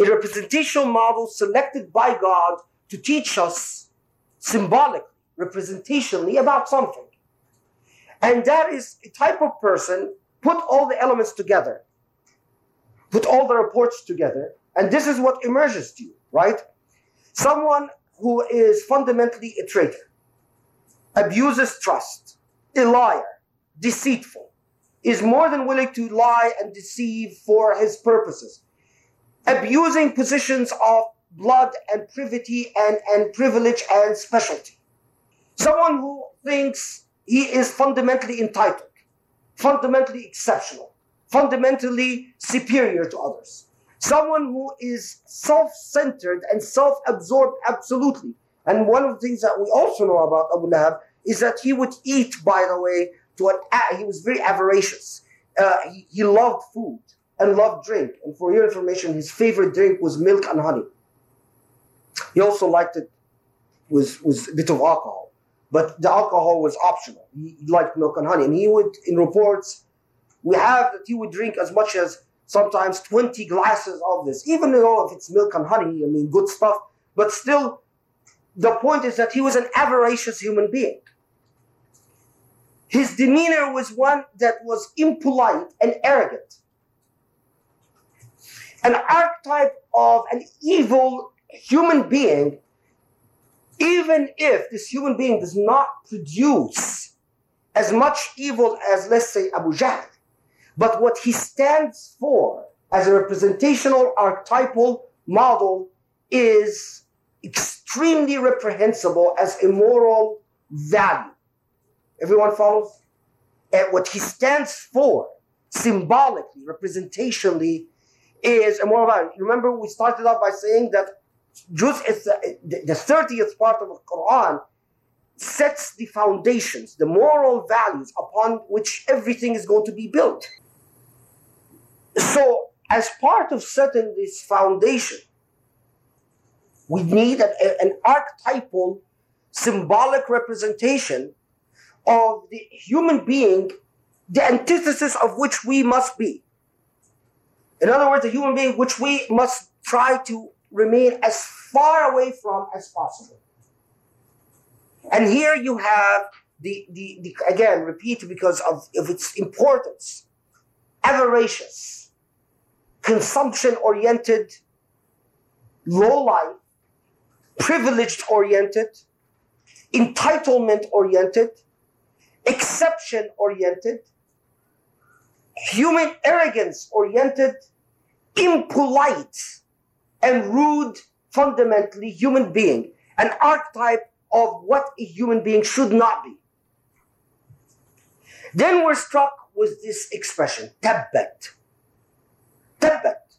[0.00, 3.90] A representational model selected by God to teach us
[4.38, 7.04] symbolically, representationally about something.
[8.20, 11.82] And that is a type of person, put all the elements together,
[13.10, 16.60] put all the reports together, and this is what emerges to you, right?
[17.32, 20.10] Someone who is fundamentally a traitor,
[21.14, 22.38] abuses trust,
[22.76, 23.24] a liar,
[23.80, 24.50] deceitful,
[25.04, 28.62] is more than willing to lie and deceive for his purposes.
[29.46, 34.77] Abusing positions of blood and privity and, and privilege and specialty.
[35.58, 38.90] Someone who thinks he is fundamentally entitled,
[39.56, 40.94] fundamentally exceptional,
[41.26, 43.66] fundamentally superior to others.
[43.98, 48.34] Someone who is self centered and self absorbed, absolutely.
[48.66, 51.72] And one of the things that we also know about Abu Lahab is that he
[51.72, 53.56] would eat, by the way, to an,
[53.96, 55.22] he was very avaricious.
[55.60, 57.00] Uh, he, he loved food
[57.40, 58.12] and loved drink.
[58.24, 60.84] And for your information, his favorite drink was milk and honey.
[62.34, 63.10] He also liked it
[63.88, 65.27] with, with a bit of alcohol.
[65.70, 67.26] But the alcohol was optional.
[67.34, 68.44] He liked milk and honey.
[68.44, 69.84] And he would, in reports,
[70.42, 74.72] we have that he would drink as much as sometimes 20 glasses of this, even
[74.72, 76.76] though if it's milk and honey, I mean, good stuff.
[77.14, 77.82] But still,
[78.56, 81.00] the point is that he was an avaricious human being.
[82.88, 86.56] His demeanor was one that was impolite and arrogant.
[88.82, 92.58] An archetype of an evil human being,
[93.78, 97.16] even if this human being does not produce
[97.74, 100.04] as much evil as, let's say, Abu Jahl,
[100.76, 105.88] but what he stands for as a representational archetypal model
[106.30, 107.04] is
[107.44, 111.30] extremely reprehensible as a moral value.
[112.20, 113.02] Everyone follows?
[113.72, 115.28] And what he stands for,
[115.70, 117.86] symbolically, representationally,
[118.42, 119.30] is a moral value.
[119.38, 121.06] Remember, we started off by saying that
[121.72, 124.60] Juz is the, the 30th part of the Quran
[125.36, 130.46] sets the foundations, the moral values upon which everything is going to be built.
[132.16, 135.18] So, as part of setting this foundation,
[136.88, 139.02] we need an, an archetypal,
[139.52, 141.34] symbolic representation
[142.06, 143.70] of the human being,
[144.28, 146.42] the antithesis of which we must be.
[147.80, 152.32] In other words, a human being which we must try to remain as far away
[152.42, 153.38] from as possible.
[155.10, 156.22] And here you have
[156.60, 160.26] the, the, the again, repeat because of, of its importance,
[161.04, 162.10] avaricious,
[163.02, 164.52] consumption oriented,
[165.86, 166.56] low life,
[167.58, 168.88] privileged oriented,
[169.94, 171.50] entitlement oriented,
[172.44, 174.00] exception oriented,
[175.56, 177.54] human arrogance oriented,
[178.36, 179.60] impolite,
[180.22, 180.98] and rude,
[181.30, 186.36] fundamentally human being, an archetype of what a human being should not be.
[188.54, 191.50] Then we're struck with this expression, tabbat.
[192.80, 193.34] Tabbat.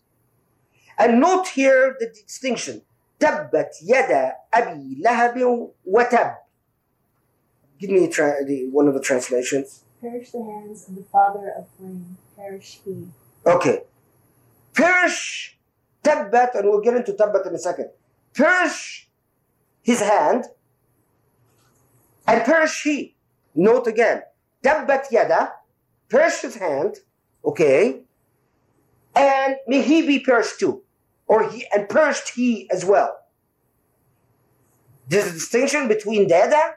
[0.97, 2.81] And note here the distinction.
[3.19, 6.33] Tabbat yada abi lahab wa tab.
[7.79, 9.83] Give me tra- the, one of the translations.
[10.01, 12.17] Perish the hands of the father of flame.
[12.37, 13.07] Perish he.
[13.45, 13.83] Okay.
[14.73, 15.57] Perish
[16.09, 17.89] Tabbat, and we'll get into Tabbat in a second.
[18.33, 19.09] Perish
[19.81, 20.45] his hand,
[22.27, 23.15] and perish he.
[23.53, 24.23] Note again.
[24.63, 25.53] Tabbat yada,
[26.09, 26.97] perish his hand,
[27.45, 28.01] okay,
[29.15, 30.81] and may he be perished too,
[31.27, 33.17] or he and perished he as well.
[35.07, 36.75] There's a distinction between yada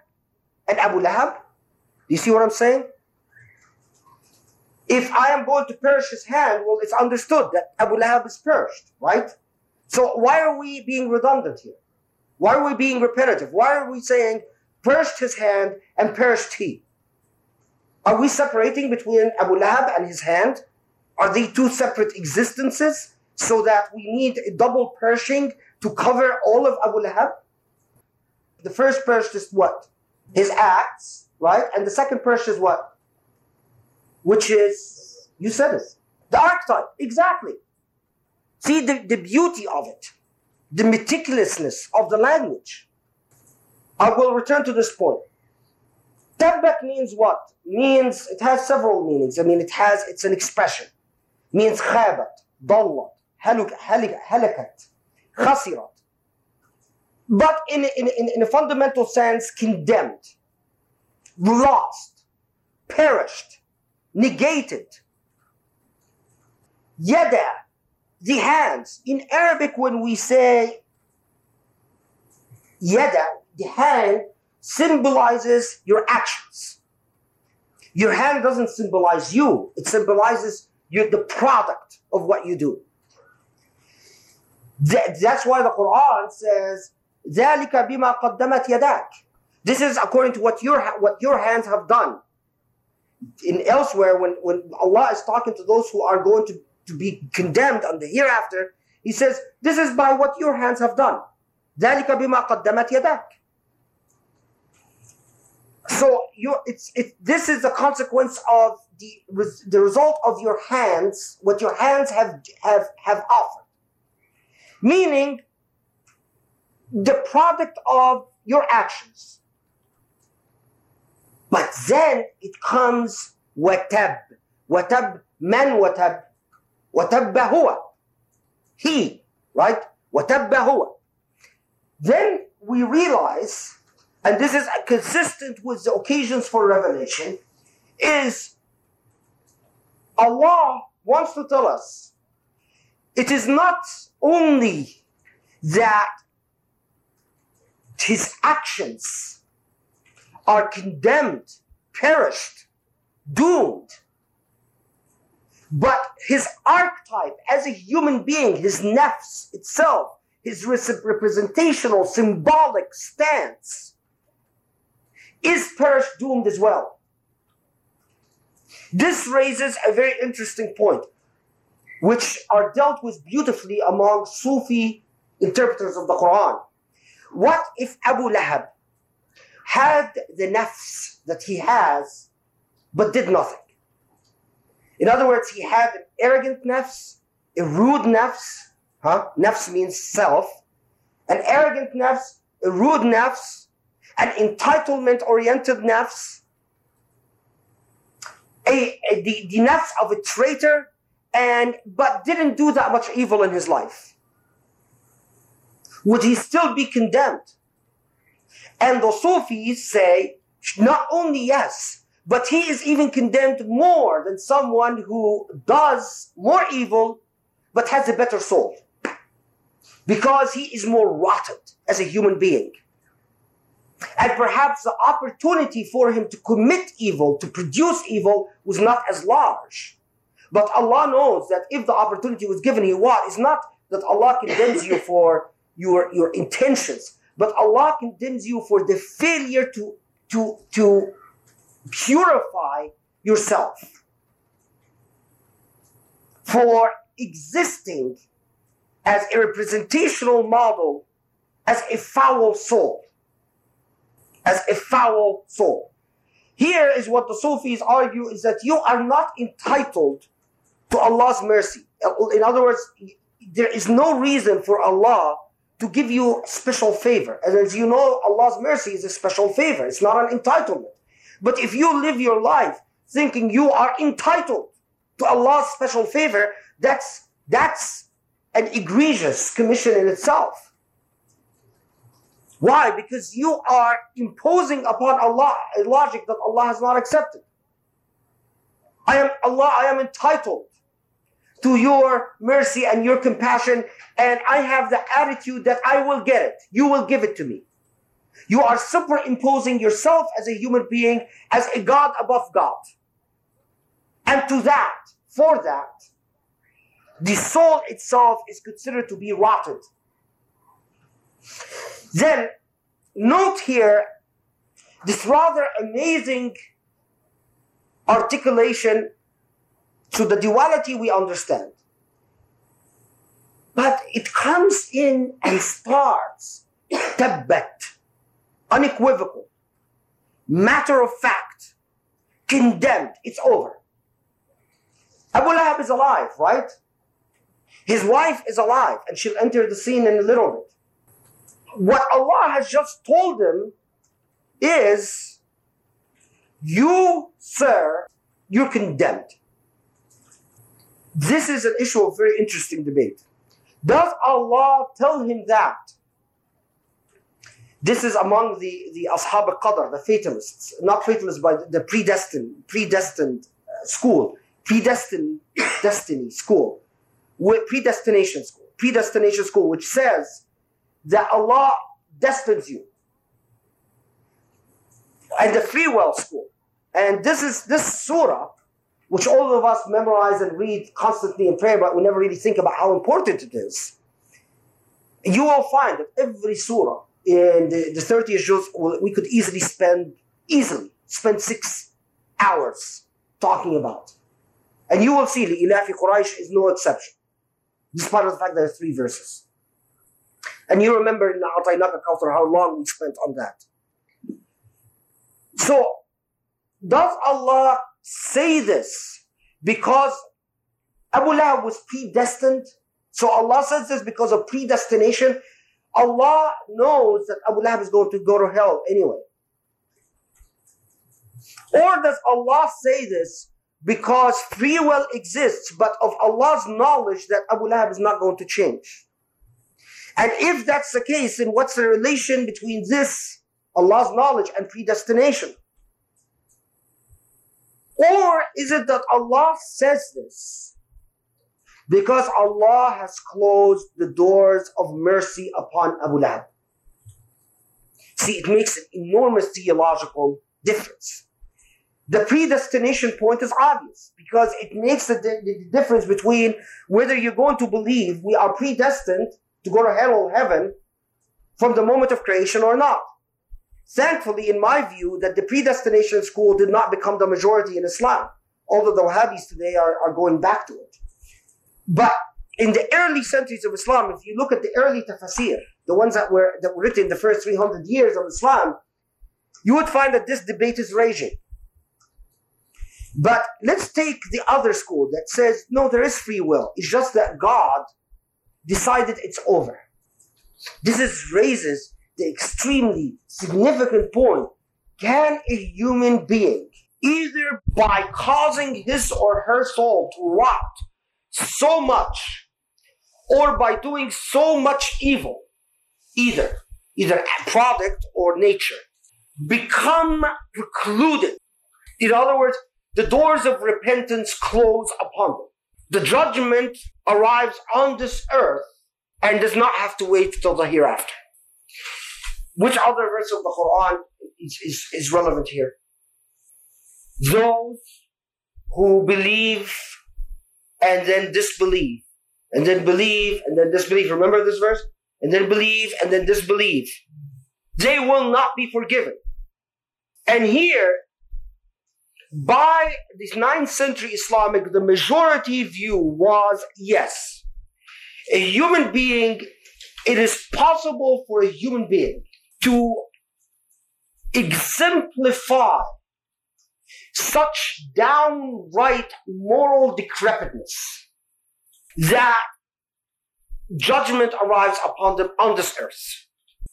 [0.68, 1.38] and Abu Lahab.
[2.08, 2.84] You see what I'm saying?
[4.92, 8.36] If I am going to perish his hand, well, it's understood that Abu Lahab is
[8.36, 9.30] perished, right?
[9.86, 11.80] So why are we being redundant here?
[12.36, 13.52] Why are we being repetitive?
[13.52, 14.42] Why are we saying
[14.82, 16.82] perished his hand and perished he?
[18.04, 20.62] Are we separating between Abu Lahab and his hand?
[21.16, 26.66] Are they two separate existences so that we need a double perishing to cover all
[26.66, 27.30] of Abu Lahab?
[28.62, 29.86] The first perished is what?
[30.34, 31.64] His acts, right?
[31.74, 32.91] And the second perished is what?
[34.22, 35.82] Which is, you said it,
[36.30, 37.54] the archetype, exactly.
[38.60, 40.06] See the, the beauty of it,
[40.70, 42.88] the meticulousness of the language.
[43.98, 45.20] I will return to this point.
[46.38, 47.38] Tabbat means what?
[47.64, 49.38] Means it has several meanings.
[49.38, 50.86] I mean, it has it's an expression.
[51.52, 53.10] Means khabat, dallat,
[53.44, 54.88] halakat,
[55.38, 55.88] khasirat.
[57.28, 60.24] But in, in, in, in a fundamental sense, condemned,
[61.38, 62.24] lost,
[62.88, 63.61] perished,
[64.13, 64.87] negated.
[66.97, 67.45] Yada,
[68.21, 69.01] the hands.
[69.05, 70.81] In Arabic, when we say
[72.79, 73.25] yada,
[73.57, 74.21] the hand
[74.61, 76.81] symbolizes your actions.
[77.93, 82.81] Your hand doesn't symbolize you, it symbolizes you, the product of what you do.
[84.79, 86.91] That, that's why the Quran says,
[87.27, 89.05] ذَلِكَ بِمَا قَدَّمَتْ يَدَاكَ
[89.63, 92.19] This is according to what your, what your hands have done.
[93.43, 97.23] In elsewhere, when, when Allah is talking to those who are going to, to be
[97.33, 101.21] condemned on the hereafter, He says, this is by what your hands have done.
[101.79, 103.23] ذلك بما قدمت يداك.
[105.89, 109.21] So you, it's, it, this is the consequence of the,
[109.67, 113.65] the result of your hands, what your hands have, have, have offered.
[114.81, 115.39] Meaning,
[116.91, 119.39] the product of your actions.
[121.52, 124.20] but then it comes watab.
[124.70, 126.22] Watab, man watab.
[126.96, 127.76] Watab huwa.
[128.76, 129.22] He,
[129.52, 129.82] right?
[130.14, 130.94] Watab huwa.
[132.00, 133.76] Then we realize,
[134.24, 137.36] and this is consistent with the occasions for revelation,
[137.98, 138.54] is
[140.16, 142.12] Allah wants to tell us
[143.14, 143.84] it is not
[144.22, 145.04] only
[145.62, 146.08] that
[148.00, 149.41] his actions
[150.46, 151.56] are condemned,
[151.94, 152.66] perished,
[153.32, 153.90] doomed.
[155.70, 163.94] But his archetype as a human being, his nafs itself, his representational, symbolic stance,
[165.42, 166.98] is perished, doomed as well.
[168.92, 171.06] This raises a very interesting point,
[172.00, 175.02] which are dealt with beautifully among Sufi
[175.40, 176.60] interpreters of the Quran.
[177.32, 178.66] What if Abu Lahab
[179.72, 182.28] had the nafs that he has,
[182.92, 183.66] but did nothing?
[184.98, 187.16] In other words, he had an arrogant nafs,
[187.58, 188.46] a rude nafs,
[189.02, 189.28] huh?
[189.38, 190.46] Nafs means self,
[191.28, 193.66] an arrogant nafs, a rude nafs,
[194.18, 196.42] an entitlement oriented nafs,
[198.66, 200.90] a, a, the, the nafs of a traitor,
[201.34, 204.12] and but didn't do that much evil in his life
[206.04, 207.52] would he still be condemned?
[208.82, 210.38] And the Sufis say,
[210.76, 217.20] not only yes, but he is even condemned more than someone who does more evil
[217.72, 218.76] but has a better soul.
[220.04, 222.72] Because he is more rotted as a human being.
[224.18, 229.24] And perhaps the opportunity for him to commit evil, to produce evil, was not as
[229.24, 229.96] large.
[230.50, 233.22] But Allah knows that if the opportunity was given, he was.
[233.28, 233.60] It's not
[233.90, 237.18] that Allah condemns you for your, your intentions.
[237.36, 239.94] But Allah condemns you for the failure to,
[240.30, 241.12] to, to
[241.90, 242.88] purify
[243.22, 244.02] yourself.
[246.44, 248.18] For existing
[249.04, 251.04] as a representational model
[251.66, 253.04] as a foul soul.
[254.44, 255.92] As a foul soul.
[256.56, 260.26] Here is what the Sufis argue is that you are not entitled
[260.90, 261.86] to Allah's mercy.
[262.34, 262.80] In other words,
[263.52, 265.36] there is no reason for Allah
[265.82, 267.40] to give you special favor.
[267.44, 269.84] And as you know, Allah's mercy is a special favor.
[269.84, 270.94] It's not an entitlement.
[271.40, 272.78] But if you live your life
[273.08, 274.68] thinking you are entitled
[275.18, 278.04] to Allah's special favor, that's, that's
[278.54, 280.72] an egregious commission in itself.
[282.60, 282.94] Why?
[282.94, 287.42] Because you are imposing upon Allah a logic that Allah has not accepted.
[289.08, 290.66] I am Allah, I am entitled
[291.62, 293.84] to your mercy and your compassion,
[294.18, 296.54] and I have the attitude that I will get it.
[296.70, 297.62] You will give it to me.
[298.48, 302.76] You are superimposing yourself as a human being as a God above God.
[304.26, 304.94] And to that,
[305.28, 305.90] for that,
[307.20, 309.82] the soul itself is considered to be rotted.
[312.12, 312.48] Then,
[313.14, 314.04] note here
[315.04, 316.56] this rather amazing
[318.08, 319.10] articulation
[320.12, 321.72] so the duality we understand.
[323.74, 326.64] But it comes in and starts
[327.16, 327.84] tabbat,
[328.70, 329.48] unequivocal,
[330.46, 331.74] matter of fact,
[332.46, 333.14] condemned.
[333.24, 333.78] It's over.
[335.32, 336.70] Abu Lahab is alive, right?
[337.86, 341.80] His wife is alive, and she'll enter the scene in a little bit.
[341.80, 343.72] What Allah has just told him
[344.60, 345.38] is,
[346.62, 348.06] you, sir,
[348.50, 349.30] you're condemned.
[351.14, 353.22] This is an issue of very interesting debate.
[353.84, 355.92] Does Allah tell him that?
[357.82, 363.48] This is among the, the Ashab al-Qadr, the fatalists, not fatalists, but the predestined, predestined
[363.68, 365.40] uh, school, predestined
[365.82, 366.80] destiny school,
[367.66, 370.44] predestination school, predestination school, which says
[371.04, 371.74] that Allah
[372.20, 372.84] destines you.
[375.40, 376.46] And the free will school.
[376.94, 378.48] And this is this surah
[379.12, 382.56] which all of us memorize and read constantly in prayer, but we never really think
[382.56, 383.96] about how important it is.
[385.22, 388.68] You will find that every surah in the, the 30 juz,
[389.02, 390.14] we could easily spend,
[390.48, 391.90] easily spend six
[392.40, 393.02] hours
[393.38, 394.14] talking about.
[394.88, 397.12] And you will see, the Ilafi Quraysh is no exception.
[397.94, 399.44] despite the fact that there are three verses.
[400.70, 403.62] And you remember in Atainaka Kawthar how long we spent on that.
[405.58, 405.86] So,
[406.88, 409.24] does Allah say this
[409.62, 410.12] because
[411.12, 412.66] Abu Lahab was predestined?
[413.12, 415.40] So Allah says this because of predestination.
[415.94, 419.18] Allah knows that Abu Lahab is going to go to hell anyway.
[421.74, 423.50] Or does Allah say this
[423.84, 428.44] because free will exists, but of Allah's knowledge that Abu Lahab is not going to
[428.46, 429.06] change?
[430.16, 433.40] And if that's the case, then what's the relation between this,
[433.74, 435.54] Allah's knowledge, and predestination?
[438.10, 440.76] Or is it that Allah says this
[441.88, 446.44] because Allah has closed the doors of mercy upon Abu Lahab?
[448.18, 451.26] See, it makes an enormous theological difference.
[452.08, 456.54] The predestination point is obvious because it makes the, the difference between
[456.88, 459.32] whether you're going to believe we are predestined
[459.64, 460.74] to go to hell or heaven
[461.58, 463.00] from the moment of creation or not.
[463.94, 468.28] Thankfully, in my view, that the predestination school did not become the majority in Islam,
[468.68, 470.96] although the Wahhabis today are, are going back to it.
[471.86, 472.12] But
[472.56, 476.14] in the early centuries of Islam, if you look at the early tafsir, the ones
[476.14, 478.76] that were, that were written in the first 300 years of Islam,
[479.64, 481.32] you would find that this debate is raging.
[483.14, 486.72] But let's take the other school that says, no, there is free will.
[486.76, 487.82] It's just that God
[488.66, 489.80] decided it's over.
[490.82, 494.48] This is, raises the extremely significant point.
[495.00, 496.70] Can a human being,
[497.02, 500.60] either by causing his or her soul to rot
[501.30, 502.46] so much,
[503.28, 505.40] or by doing so much evil,
[506.16, 506.58] either,
[506.96, 508.76] either a product or nature,
[509.46, 511.36] become precluded?
[511.98, 512.56] In other words,
[512.94, 515.48] the doors of repentance close upon them.
[515.90, 516.76] The judgment
[517.08, 518.62] arrives on this earth
[519.22, 521.12] and does not have to wait till the hereafter.
[522.54, 523.98] Which other verse of the Quran
[524.40, 525.72] is, is, is relevant here?
[527.30, 527.78] Those
[528.72, 529.74] who believe
[530.82, 532.00] and then disbelieve,
[532.52, 534.10] and then believe and then disbelieve.
[534.10, 534.82] Remember this verse?
[535.20, 536.88] And then believe and then disbelieve.
[537.78, 539.14] They will not be forgiven.
[540.26, 540.96] And here,
[542.32, 547.44] by this 9th century Islamic, the majority view was yes.
[548.32, 549.40] A human being,
[550.06, 552.22] it is possible for a human being
[552.62, 552.94] to
[554.34, 555.78] exemplify
[557.14, 560.74] such downright moral decrepitness
[561.96, 562.44] that
[563.76, 566.26] judgment arrives upon them on this earth.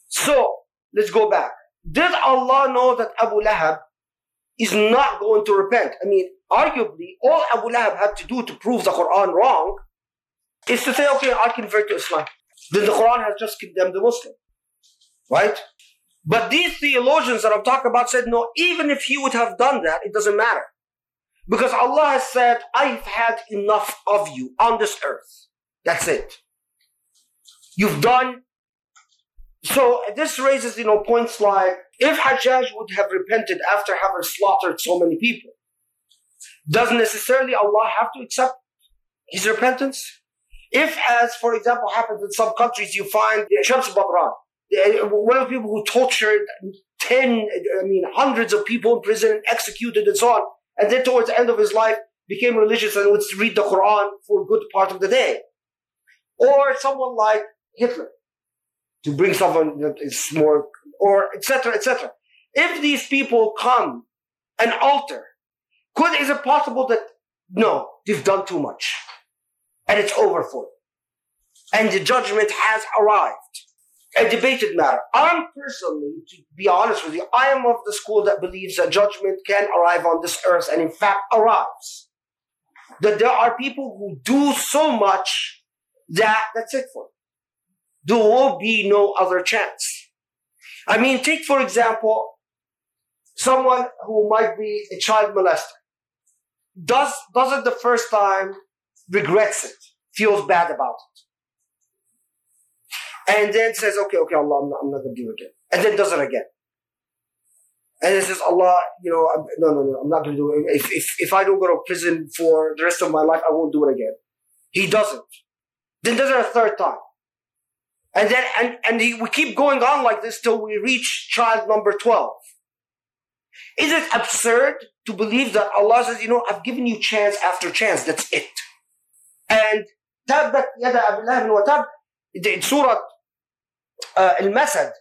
[0.07, 0.55] So,
[0.95, 1.51] let's go back.
[1.89, 3.79] Did Allah know that Abu Lahab
[4.57, 5.95] is not going to repent?
[6.03, 9.77] I mean, arguably, all Abu Lahab had to do to prove the Quran wrong
[10.67, 12.25] is to say, okay, I'll convert to Islam.
[12.71, 14.33] Then the Quran has just condemned the Muslim.
[15.31, 15.57] Right?
[16.29, 19.81] But these theologians that I'm talking about said, no, even if he would have done
[19.81, 20.61] that, it doesn't matter.
[21.47, 25.47] Because Allah has said, I've had enough of you on this earth.
[25.83, 26.35] That's it.
[27.75, 28.43] You've done.
[29.63, 34.79] So this raises, you know, points like, if Hajjaj would have repented after having slaughtered
[34.79, 35.53] so many people,
[36.69, 38.53] doesn't necessarily Allah have to accept
[39.29, 40.05] his repentance?
[40.71, 44.33] If, as for example happens in some countries, you find Shams Badran,
[44.71, 46.45] one of the people who tortured
[47.01, 50.41] 10, I mean, hundreds of people in prison, executed and so on.
[50.77, 51.97] And then towards the end of his life,
[52.27, 55.41] became religious and would read the Quran for a good part of the day.
[56.37, 57.41] Or someone like
[57.75, 58.09] Hitler,
[59.03, 60.67] to bring someone that is more,
[60.99, 62.11] or etc., etc.
[62.53, 64.05] If these people come
[64.59, 65.25] and alter,
[65.95, 66.99] could, is it possible that,
[67.49, 68.93] no, they've done too much.
[69.87, 71.81] And it's over for them.
[71.81, 73.35] And the judgment has arrived
[74.17, 74.99] a debated matter.
[75.13, 78.89] I'm personally, to be honest with you, I am of the school that believes that
[78.89, 82.09] judgment can arrive on this earth and in fact arrives.
[83.01, 85.63] That there are people who do so much
[86.09, 87.11] that that's it for them.
[88.05, 90.09] There will be no other chance.
[90.87, 92.31] I mean, take for example,
[93.35, 95.77] someone who might be a child molester.
[96.83, 98.53] Does, does it the first time,
[99.09, 99.75] regrets it,
[100.13, 101.18] feels bad about it
[103.28, 105.52] and then says, okay, okay, Allah, I'm not, I'm not going to do it again.
[105.72, 106.44] And then does it again.
[108.02, 110.50] And then says, Allah, you know, I'm, no, no, no, I'm not going to do
[110.52, 110.76] it.
[110.76, 113.52] If, if, if I don't go to prison for the rest of my life, I
[113.52, 114.14] won't do it again.
[114.70, 115.22] He doesn't.
[116.02, 116.98] Then does it a third time.
[118.14, 121.68] And then, and, and he, we keep going on like this till we reach child
[121.68, 122.30] number 12.
[123.78, 124.74] Is it absurd
[125.06, 128.50] to believe that Allah says, you know, I've given you chance after chance, that's it.
[129.48, 129.84] And
[130.28, 131.84] تبت يد أبي لهب وتب
[132.62, 132.98] Surah
[134.15, 134.91] uh, Al-Masad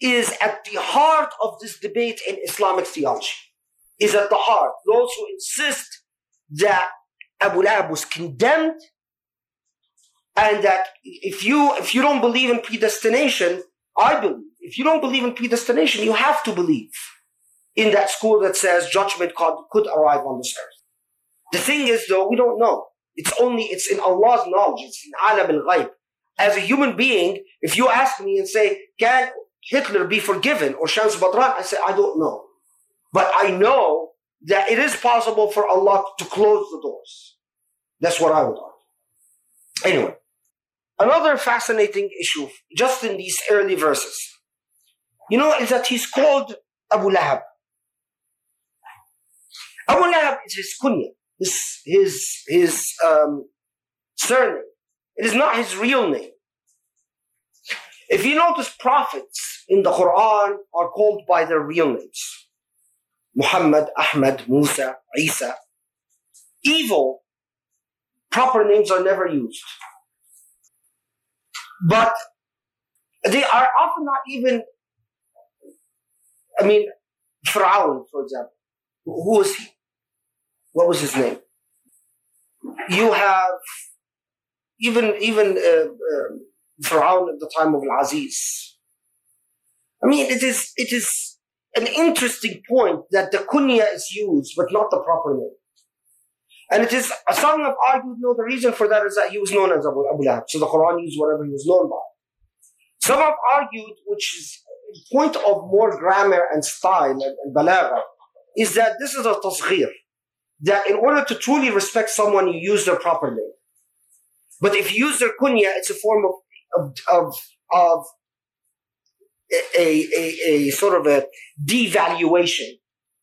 [0.00, 3.28] is at the heart of this debate in Islamic theology.
[3.98, 4.72] Is at the heart.
[4.86, 6.02] Those who insist
[6.50, 6.90] that
[7.40, 8.78] Abu Lahab was condemned
[10.36, 13.62] and that if you if you don't believe in predestination,
[13.96, 14.44] I believe.
[14.60, 16.90] If you don't believe in predestination, you have to believe
[17.74, 20.76] in that school that says judgment could, could arrive on this earth.
[21.52, 22.86] The thing is, though, we don't know.
[23.14, 24.82] It's only it's in Allah's knowledge.
[24.82, 25.90] It's in alam al ghaib.
[26.38, 29.30] As a human being, if you ask me and say, "Can
[29.62, 32.46] Hitler be forgiven?" or Shams Badran, I say, "I don't know,"
[33.12, 34.12] but I know
[34.42, 37.38] that it is possible for Allah to close the doors.
[38.00, 38.84] That's what I would argue.
[39.84, 40.14] Anyway,
[40.98, 44.16] another fascinating issue, just in these early verses,
[45.30, 46.54] you know, is that he's called
[46.92, 47.40] Abu Lahab.
[49.88, 53.48] Abu Lahab is his kunya, his his his um,
[54.16, 54.62] surname.
[55.16, 56.30] It is not his real name.
[58.08, 62.48] If you notice, prophets in the Quran are called by their real names.
[63.34, 65.56] Muhammad, Ahmad, Musa, Isa.
[66.64, 67.20] Evil,
[68.30, 69.62] proper names are never used.
[71.88, 72.14] But
[73.24, 74.62] they are often not even,
[76.58, 76.88] I mean,
[77.46, 78.52] Fir'aun, for example.
[79.04, 79.66] Who was he?
[80.72, 81.38] What was his name?
[82.88, 83.52] You have
[84.80, 85.88] even even uh,
[86.82, 88.76] Fir'aun at the time of Al-Aziz.
[90.02, 91.38] I mean, it is it is
[91.76, 95.50] an interesting point that the kunya is used, but not the proper name.
[96.70, 99.38] And it is, a some have argued, no, the reason for that is that he
[99.38, 100.44] was known as Abu, Abu Lahab.
[100.48, 101.96] So the Quran used whatever he was known by.
[103.02, 104.62] Some have argued, which is
[104.94, 108.00] a point of more grammar and style and, and balagha,
[108.56, 109.90] is that this is a tasghir.
[110.62, 113.52] That in order to truly respect someone, you use their proper name.
[114.59, 116.33] But if you use their kunya, it's a form of,
[116.77, 117.35] of, of,
[117.73, 118.05] of
[119.77, 121.25] a, a, a sort of a
[121.63, 122.67] devaluation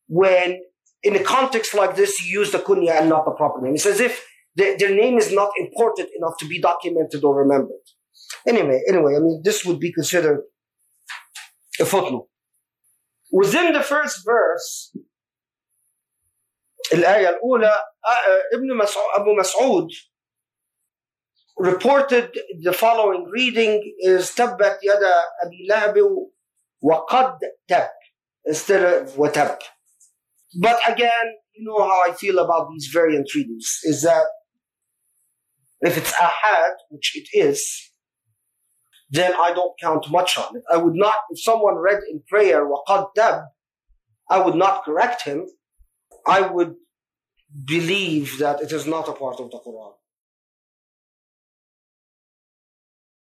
[0.07, 0.59] when
[1.03, 3.75] in a context like this, you use the kunya and not the proper name.
[3.75, 4.25] It's as if
[4.55, 7.85] the, their name is not important enough to be documented or remembered.
[8.47, 10.41] Anyway, anyway, I mean, this would be considered
[11.79, 12.27] a footnote.
[13.31, 14.91] Within the first verse,
[16.93, 17.73] الآية الأولى
[18.53, 19.87] ابن مسعود أبو مسعود
[21.57, 25.03] reported the following reading is تبت يد
[25.43, 25.95] أبي لهب
[26.81, 27.89] وقد تب
[28.47, 29.57] instead of وتب
[30.57, 34.25] but again, you know how I feel about these variant readings is that
[35.81, 37.91] if it's ahad, which it is,
[39.11, 40.63] then I don't count much on it.
[40.71, 43.45] I would not, if someone read in prayer, وَقَدْ دَب,
[44.29, 45.45] I would not correct him.
[46.27, 46.75] I would
[47.65, 49.93] believe that it is not a part of the Quran.